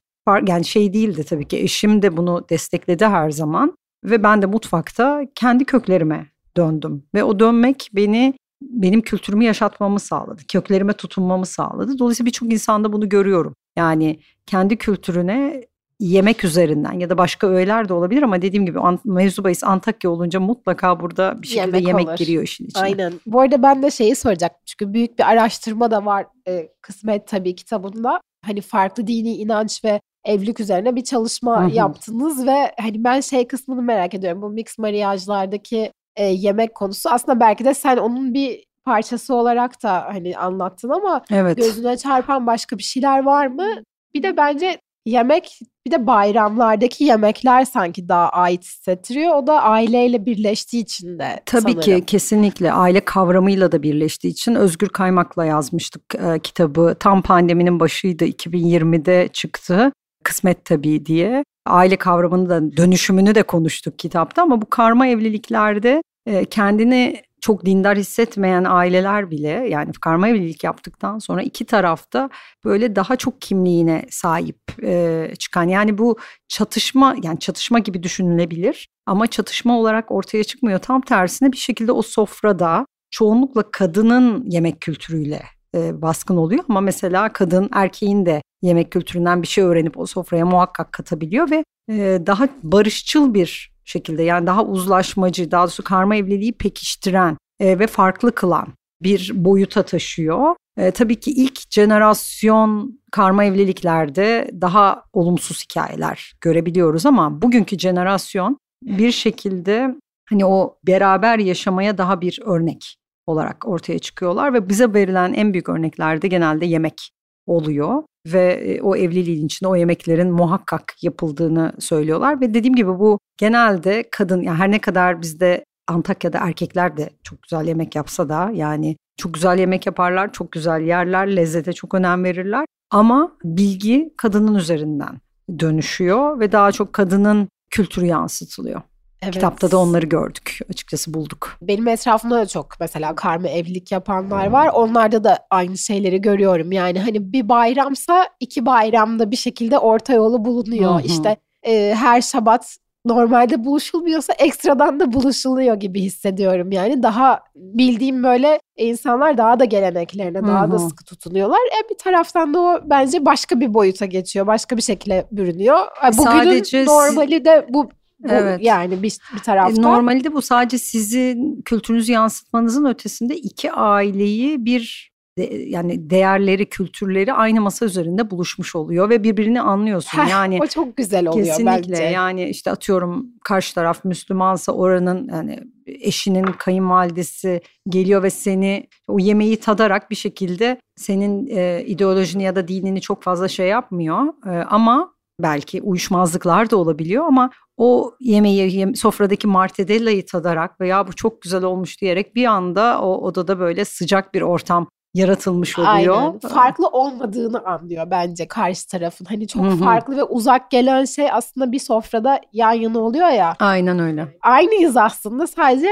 [0.46, 3.76] yani şey değildi tabii ki eşim de bunu destekledi her zaman.
[4.04, 7.04] Ve ben de mutfakta kendi köklerime döndüm.
[7.14, 10.42] Ve o dönmek beni benim kültürümü yaşatmamı sağladı.
[10.48, 11.98] Köklerime tutunmamı sağladı.
[11.98, 13.54] Dolayısıyla birçok insanda bunu görüyorum.
[13.76, 15.64] Yani kendi kültürüne
[16.00, 20.40] yemek üzerinden ya da başka öğeler de olabilir ama dediğim gibi mevzu bahis Antakya olunca
[20.40, 22.82] mutlaka burada bir şekilde yemek, yemek giriyor işin içine.
[22.82, 23.12] Aynen.
[23.26, 27.54] Bu arada ben de şeyi soracaktım çünkü büyük bir araştırma da var e, kısmet tabii
[27.54, 28.20] kitabında.
[28.44, 31.74] Hani farklı dini inanç ve evlilik üzerine bir çalışma Hı-hı.
[31.74, 34.42] yaptınız ve hani ben şey kısmını merak ediyorum.
[34.42, 40.04] Bu mix mariyajlardaki e, yemek konusu aslında belki de sen onun bir parçası olarak da
[40.04, 41.56] hani anlattın ama evet.
[41.56, 43.68] gözüne çarpan başka bir şeyler var mı?
[44.14, 49.34] Bir de bence yemek bir de bayramlardaki yemekler sanki daha ait hissettiriyor.
[49.34, 51.80] O da aileyle birleştiği için de Tabii sanırım.
[51.80, 56.96] ki kesinlikle aile kavramıyla da birleştiği için Özgür Kaymak'la yazmıştık e, kitabı.
[57.00, 59.92] Tam pandeminin başıydı 2020'de çıktı.
[60.24, 61.44] Kısmet tabii diye.
[61.66, 67.98] aile kavramını da dönüşümünü de konuştuk kitapta ama bu karma evliliklerde e, kendini çok dindar
[67.98, 72.30] hissetmeyen aileler bile yani karma evlilik yaptıktan sonra iki tarafta
[72.64, 79.26] böyle daha çok kimliğine sahip e, çıkan yani bu çatışma yani çatışma gibi düşünülebilir ama
[79.26, 80.78] çatışma olarak ortaya çıkmıyor.
[80.78, 85.42] Tam tersine bir şekilde o sofrada çoğunlukla kadının yemek kültürüyle
[85.74, 90.46] e, baskın oluyor ama mesela kadın erkeğin de yemek kültüründen bir şey öğrenip o sofraya
[90.46, 96.52] muhakkak katabiliyor ve e, daha barışçıl bir şekilde yani daha uzlaşmacı daha doğrusu karma evliliği
[96.52, 98.68] pekiştiren e, ve farklı kılan
[99.02, 100.54] bir boyuta taşıyor.
[100.78, 109.12] E, tabii ki ilk jenerasyon karma evliliklerde daha olumsuz hikayeler görebiliyoruz ama bugünkü jenerasyon bir
[109.12, 109.94] şekilde
[110.30, 112.96] hani o beraber yaşamaya daha bir örnek
[113.26, 117.10] olarak ortaya çıkıyorlar ve bize verilen en büyük örneklerde genelde yemek
[117.46, 123.18] oluyor ve e, o evliliğin içinde o yemeklerin muhakkak yapıldığını söylüyorlar ve dediğim gibi bu
[123.36, 128.50] genelde kadın yani her ne kadar bizde Antakya'da erkekler de çok güzel yemek yapsa da
[128.54, 134.54] yani çok güzel yemek yaparlar, çok güzel yerler, lezzete çok önem verirler ama bilgi kadının
[134.54, 135.20] üzerinden
[135.58, 138.82] dönüşüyor ve daha çok kadının kültürü yansıtılıyor.
[139.24, 139.34] Evet.
[139.34, 140.58] Kitapta da onları gördük.
[140.70, 141.56] Açıkçası bulduk.
[141.62, 144.68] Benim etrafımda da çok mesela karma evlilik yapanlar var.
[144.74, 146.72] Onlarda da aynı şeyleri görüyorum.
[146.72, 150.92] Yani hani bir bayramsa iki bayramda bir şekilde orta yolu bulunuyor.
[150.92, 151.02] Hı hı.
[151.02, 156.72] İşte e, her şabat normalde buluşulmuyorsa ekstradan da buluşuluyor gibi hissediyorum.
[156.72, 160.46] Yani daha bildiğim böyle insanlar daha da geleneklerine Hı-hı.
[160.46, 161.58] daha da sıkı tutunuyorlar.
[161.58, 164.46] E bir taraftan da o bence başka bir boyuta geçiyor.
[164.46, 165.78] Başka bir şekilde bürünüyor.
[166.18, 167.88] Bugünün Sadece normali de bu
[168.24, 168.62] bu evet.
[168.62, 169.80] yani bir, bir tarafta.
[169.80, 177.32] E, normalde bu sadece sizin kültürünüzü yansıtmanızın ötesinde iki aileyi bir de, yani değerleri, kültürleri
[177.32, 180.18] aynı masa üzerinde buluşmuş oluyor ve birbirini anlıyorsun.
[180.18, 181.92] Heh, yani o çok güzel oluyor kesinlikle.
[181.92, 182.02] bence.
[182.02, 189.56] Yani işte atıyorum karşı taraf Müslümansa oranın yani eşinin kayınvalidesi geliyor ve seni o yemeği
[189.56, 194.24] tadarak bir şekilde senin e, ideolojini ya da dinini çok fazla şey yapmıyor.
[194.46, 201.42] E, ama belki uyuşmazlıklar da olabiliyor ama o yemeği sofradaki martedellayı tadarak veya bu çok
[201.42, 206.16] güzel olmuş diyerek bir anda o odada böyle sıcak bir ortam yaratılmış oluyor.
[206.16, 206.38] Aynen.
[206.38, 209.24] Farklı olmadığını anlıyor bence karşı tarafın.
[209.24, 209.76] Hani çok Hı-hı.
[209.76, 213.56] farklı ve uzak gelen şey aslında bir sofrada yan yana oluyor ya.
[213.60, 214.38] Aynen öyle.
[214.42, 215.88] Aynıyız aslında sadece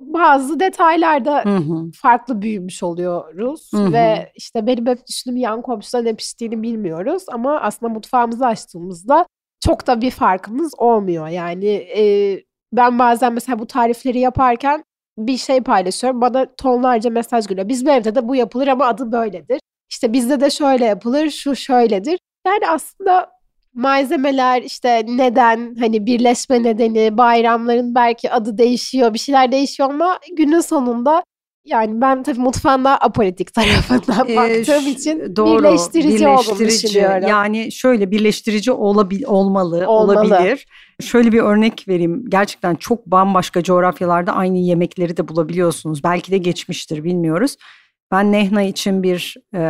[0.00, 1.90] bazı detaylarda Hı-hı.
[1.94, 3.92] farklı büyümüş oluyoruz Hı-hı.
[3.92, 9.26] ve işte benim hep düşündüğüm yan komşuda ne piştiğini bilmiyoruz ama aslında mutfağımızı açtığımızda
[9.66, 11.28] çok da bir farkımız olmuyor.
[11.28, 12.02] Yani e,
[12.72, 14.84] ben bazen mesela bu tarifleri yaparken
[15.18, 16.20] bir şey paylaşıyorum.
[16.20, 17.68] Bana tonlarca mesaj geliyor.
[17.68, 19.60] Bizim evde de bu yapılır ama adı böyledir.
[19.90, 22.18] İşte bizde de şöyle yapılır, şu şöyledir.
[22.46, 23.30] Yani aslında
[23.74, 30.60] malzemeler işte neden hani birleşme nedeni bayramların belki adı değişiyor bir şeyler değişiyor ama günün
[30.60, 31.22] sonunda
[31.66, 37.28] yani ben tabii mutfağın daha apolitik tarafından ee, baktığım için doğru, birleştirici, birleştirici olduğunu düşünüyorum.
[37.28, 40.66] Yani şöyle birleştirici olabil, olmalı, olmalı, olabilir.
[41.00, 42.24] Şöyle bir örnek vereyim.
[42.28, 46.04] Gerçekten çok bambaşka coğrafyalarda aynı yemekleri de bulabiliyorsunuz.
[46.04, 47.56] Belki de geçmiştir bilmiyoruz.
[48.10, 49.60] Ben Nehna için bir e,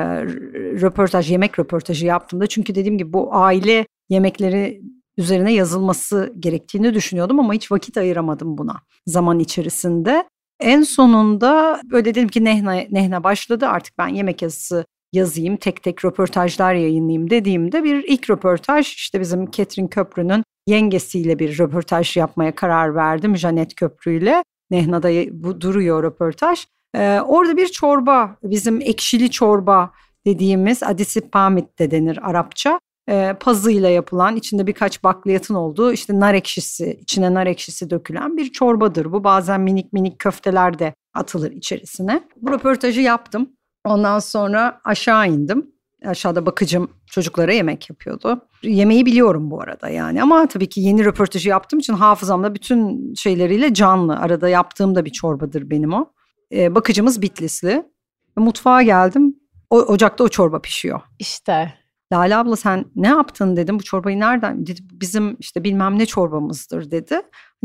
[0.80, 4.82] röportaj, yemek röportajı yaptığımda çünkü dediğim gibi bu aile yemekleri
[5.18, 8.74] üzerine yazılması gerektiğini düşünüyordum ama hiç vakit ayıramadım buna
[9.06, 10.24] zaman içerisinde.
[10.60, 16.04] En sonunda böyle dedim ki Nehna, Nehna başladı artık ben yemek yazısı yazayım, tek tek
[16.04, 22.94] röportajlar yayınlayayım dediğimde bir ilk röportaj işte bizim Ketrin Köprü'nün yengesiyle bir röportaj yapmaya karar
[22.94, 23.36] verdim.
[23.36, 24.44] Janet Köprü ile.
[24.70, 26.66] Nehna'da bu duruyor röportaj.
[26.94, 29.92] Ee, orada bir çorba, bizim ekşili çorba
[30.26, 36.98] dediğimiz adisipamit de denir Arapça e, pazıyla yapılan içinde birkaç bakliyatın olduğu işte nar ekşisi
[37.00, 39.12] içine nar ekşisi dökülen bir çorbadır.
[39.12, 42.22] Bu bazen minik minik köfteler de atılır içerisine.
[42.36, 43.50] Bu röportajı yaptım.
[43.84, 45.70] Ondan sonra aşağı indim.
[46.04, 48.40] Aşağıda bakıcım çocuklara yemek yapıyordu.
[48.62, 53.74] Yemeği biliyorum bu arada yani ama tabii ki yeni röportajı yaptığım için hafızamda bütün şeyleriyle
[53.74, 54.18] canlı.
[54.18, 56.06] Arada yaptığım da bir çorbadır benim o.
[56.52, 57.82] Ee, bakıcımız Bitlisli.
[58.36, 59.36] Mutfağa geldim.
[59.70, 61.00] O, ocakta o çorba pişiyor.
[61.18, 61.74] İşte
[62.12, 66.90] Lale abla sen ne yaptın dedim bu çorbayı nereden dedi bizim işte bilmem ne çorbamızdır
[66.90, 67.20] dedi.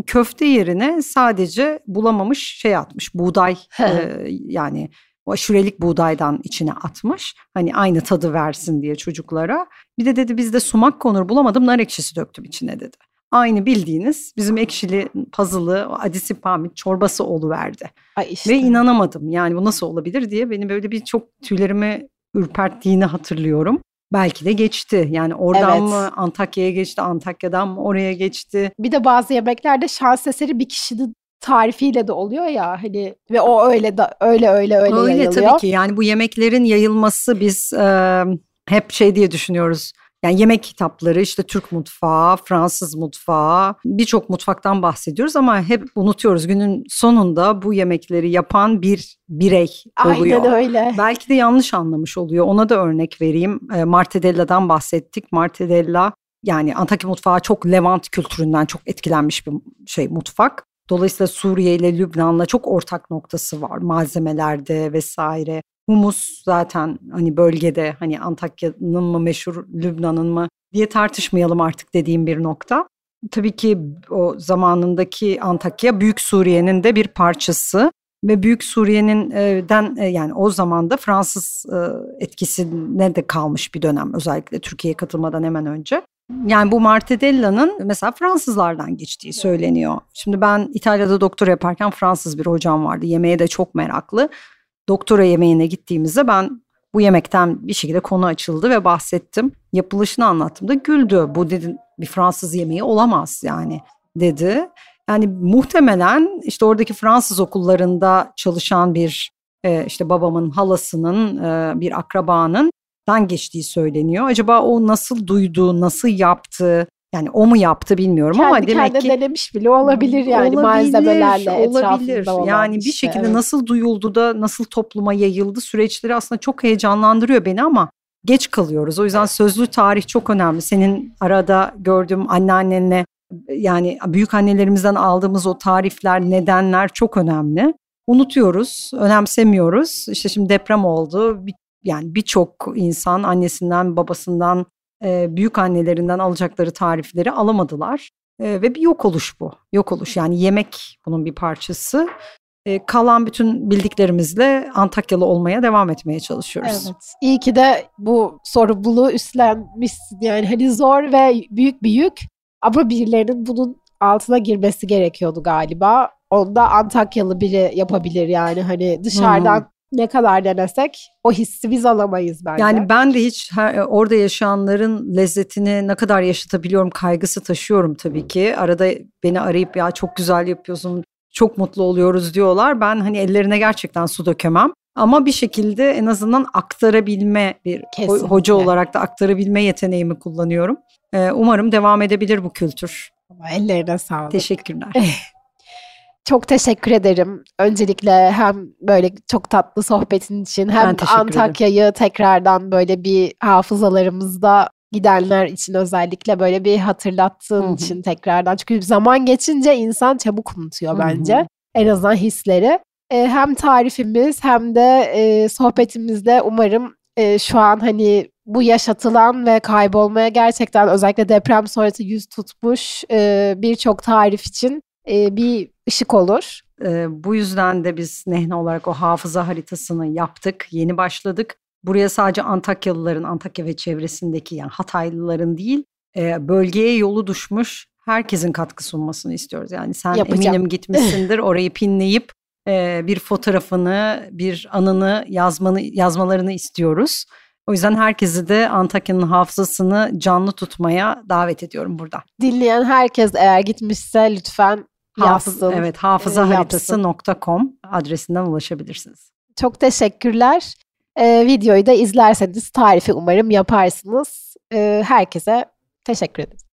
[0.05, 4.89] Köfte yerine sadece bulamamış şey atmış buğday e, yani
[5.25, 7.35] o aşurelik buğdaydan içine atmış.
[7.53, 9.67] Hani aynı tadı versin diye çocuklara.
[9.99, 12.97] Bir de dedi bizde sumak konur bulamadım nar ekşisi döktüm içine dedi.
[13.31, 17.91] Aynı bildiğiniz bizim ekşili puzzle'ı adisipamit çorbası oluverdi.
[18.15, 18.49] Ay işte.
[18.49, 23.81] Ve inanamadım yani bu nasıl olabilir diye beni böyle bir çok tüylerimi ürperttiğini hatırlıyorum.
[24.13, 25.07] Belki de geçti.
[25.11, 25.89] Yani oradan Evet.
[25.89, 28.71] mı Antakya'ya geçti, Antakya'dan mı oraya geçti?
[28.79, 33.65] Bir de bazı yemeklerde şans eseri bir kişinin tarifiyle de oluyor ya hani ve o
[33.71, 35.47] öyle da öyle öyle öyle, Öyle yayılıyor.
[35.49, 35.67] tabii ki.
[35.67, 38.23] Yani bu yemeklerin yayılması biz e,
[38.69, 39.91] hep şey diye düşünüyoruz.
[40.23, 46.47] Yani yemek kitapları işte Türk mutfağı, Fransız mutfağı birçok mutfaktan bahsediyoruz ama hep unutuyoruz.
[46.47, 49.69] Günün sonunda bu yemekleri yapan bir birey
[50.05, 50.43] oluyor.
[50.43, 50.95] Aynen öyle.
[50.97, 52.45] Belki de yanlış anlamış oluyor.
[52.45, 53.59] Ona da örnek vereyim.
[53.75, 55.31] E, Martedella'dan bahsettik.
[55.31, 59.53] Martedella yani Antakya mutfağı çok Levant kültüründen çok etkilenmiş bir
[59.87, 60.65] şey mutfak.
[60.89, 65.63] Dolayısıyla Suriye ile Lübnan'la çok ortak noktası var malzemelerde vesaire.
[65.91, 72.43] Humus zaten hani bölgede hani Antakya'nın mı meşhur Lübnan'ın mı diye tartışmayalım artık dediğim bir
[72.43, 72.87] nokta.
[73.31, 73.77] Tabii ki
[74.09, 77.91] o zamanındaki Antakya Büyük Suriye'nin de bir parçası
[78.23, 79.65] ve Büyük Suriye'nin e,
[79.97, 81.77] e, yani o zaman da Fransız e,
[82.23, 86.01] etkisine de kalmış bir dönem özellikle Türkiye'ye katılmadan hemen önce.
[86.47, 89.97] Yani bu Martedella'nın mesela Fransızlardan geçtiği söyleniyor.
[90.13, 93.05] Şimdi ben İtalya'da doktora yaparken Fransız bir hocam vardı.
[93.05, 94.29] Yemeğe de çok meraklı.
[94.89, 96.61] Doktora yemeğine gittiğimizde ben
[96.93, 99.51] bu yemekten bir şekilde konu açıldı ve bahsettim.
[99.73, 101.25] Yapılışını anlattığımda güldü.
[101.35, 103.81] Bu dedi bir Fransız yemeği olamaz yani
[104.15, 104.69] dedi.
[105.09, 109.31] Yani muhtemelen işte oradaki Fransız okullarında çalışan bir
[109.63, 112.71] e, işte babamın halasının e, bir akrabanın
[113.07, 114.25] dan geçtiği söyleniyor.
[114.25, 116.87] Acaba o nasıl duydu, nasıl yaptı?
[117.13, 121.51] Yani o mu yaptı bilmiyorum Kendi ama demek ki denemiş bile olabilir yani Olabilir, malzemelerle
[121.51, 122.27] olabilir.
[122.27, 123.33] olan Yani bir işte, şekilde evet.
[123.33, 127.89] nasıl duyuldu da nasıl topluma yayıldı süreçleri aslında çok heyecanlandırıyor beni ama
[128.25, 128.99] geç kalıyoruz.
[128.99, 130.61] O yüzden sözlü tarih çok önemli.
[130.61, 133.05] Senin arada gördüğüm anneannenle
[133.49, 137.73] yani büyük annelerimizden aldığımız o tarifler, nedenler çok önemli.
[138.07, 140.05] Unutuyoruz, önemsemiyoruz.
[140.09, 141.45] İşte şimdi deprem oldu.
[141.45, 144.65] Bir- Yani birçok insan annesinden, babasından,
[145.03, 148.09] e, büyük annelerinden alacakları tarifleri alamadılar.
[148.39, 149.51] E, ve bir yok oluş bu.
[149.73, 152.09] Yok oluş yani yemek bunun bir parçası.
[152.65, 156.83] E, kalan bütün bildiklerimizle Antakyalı olmaya devam etmeye çalışıyoruz.
[156.85, 157.13] Evet.
[157.21, 160.17] İyi ki de bu sorumluluğu üstlenmişsin.
[160.21, 162.19] Yani hani zor ve büyük bir yük
[162.61, 166.09] ama birilerinin bunun altına girmesi gerekiyordu galiba.
[166.29, 172.45] Onu da Antakyalı biri yapabilir yani hani dışarıdan ne kadar denesek o hissi biz alamayız
[172.45, 172.63] bence.
[172.63, 178.55] Yani ben de hiç her- orada yaşayanların lezzetini ne kadar yaşatabiliyorum kaygısı taşıyorum tabii ki.
[178.57, 178.87] Arada
[179.23, 182.81] beni arayıp ya çok güzel yapıyorsun, çok mutlu oluyoruz diyorlar.
[182.81, 184.73] Ben hani ellerine gerçekten su dökemem.
[184.95, 188.27] Ama bir şekilde en azından aktarabilme bir Kesinlikle.
[188.27, 190.77] hoca olarak da aktarabilme yeteneğimi kullanıyorum.
[191.13, 193.09] Ee, umarım devam edebilir bu kültür.
[193.29, 194.31] Ama ellerine sağlık.
[194.31, 194.89] Teşekkürler.
[196.25, 197.43] Çok teşekkür ederim.
[197.59, 200.95] Öncelikle hem böyle çok tatlı sohbetin için hem.
[201.17, 207.73] Antakya'yı tekrardan böyle bir hafızalarımızda gidenler için özellikle böyle bir hatırlattığın Hı hı.
[207.73, 208.55] için tekrardan.
[208.55, 211.47] Çünkü zaman geçince insan çabuk unutuyor bence.
[211.75, 212.79] En azından hisleri.
[213.11, 219.59] E, hem tarifimiz hem de e, sohbetimizde umarım e, şu an hani bu yaşatılan ve
[219.59, 226.59] kaybolmaya gerçekten özellikle deprem sonrası yüz tutmuş e, birçok tarif için e, bir ışık olur.
[226.85, 230.67] Ee, bu yüzden de biz Nehne olarak o hafıza haritasını yaptık.
[230.71, 231.55] Yeni başladık.
[231.83, 235.83] Buraya sadece Antakyalıların, Antakya ve çevresindeki yani Hataylıların değil,
[236.17, 239.71] e, bölgeye yolu düşmüş herkesin katkı sunmasını istiyoruz.
[239.71, 240.55] Yani sen Yapacağım.
[240.55, 242.31] eminim gitmişsindir orayı pinleyip
[242.67, 247.25] e, bir fotoğrafını, bir anını yazmanı yazmalarını istiyoruz.
[247.67, 252.23] O yüzden herkesi de Antakya'nın hafızasını canlı tutmaya davet ediyorum burada.
[252.41, 254.85] Dinleyen herkes eğer gitmişse lütfen
[255.19, 259.31] Hafız, evet e, hafızaharitası.com adresinden ulaşabilirsiniz.
[259.55, 260.73] Çok teşekkürler.
[261.15, 264.55] E, videoyu da izlerseniz tarifi umarım yaparsınız.
[264.73, 265.65] E, herkese
[266.03, 266.70] teşekkür ederim.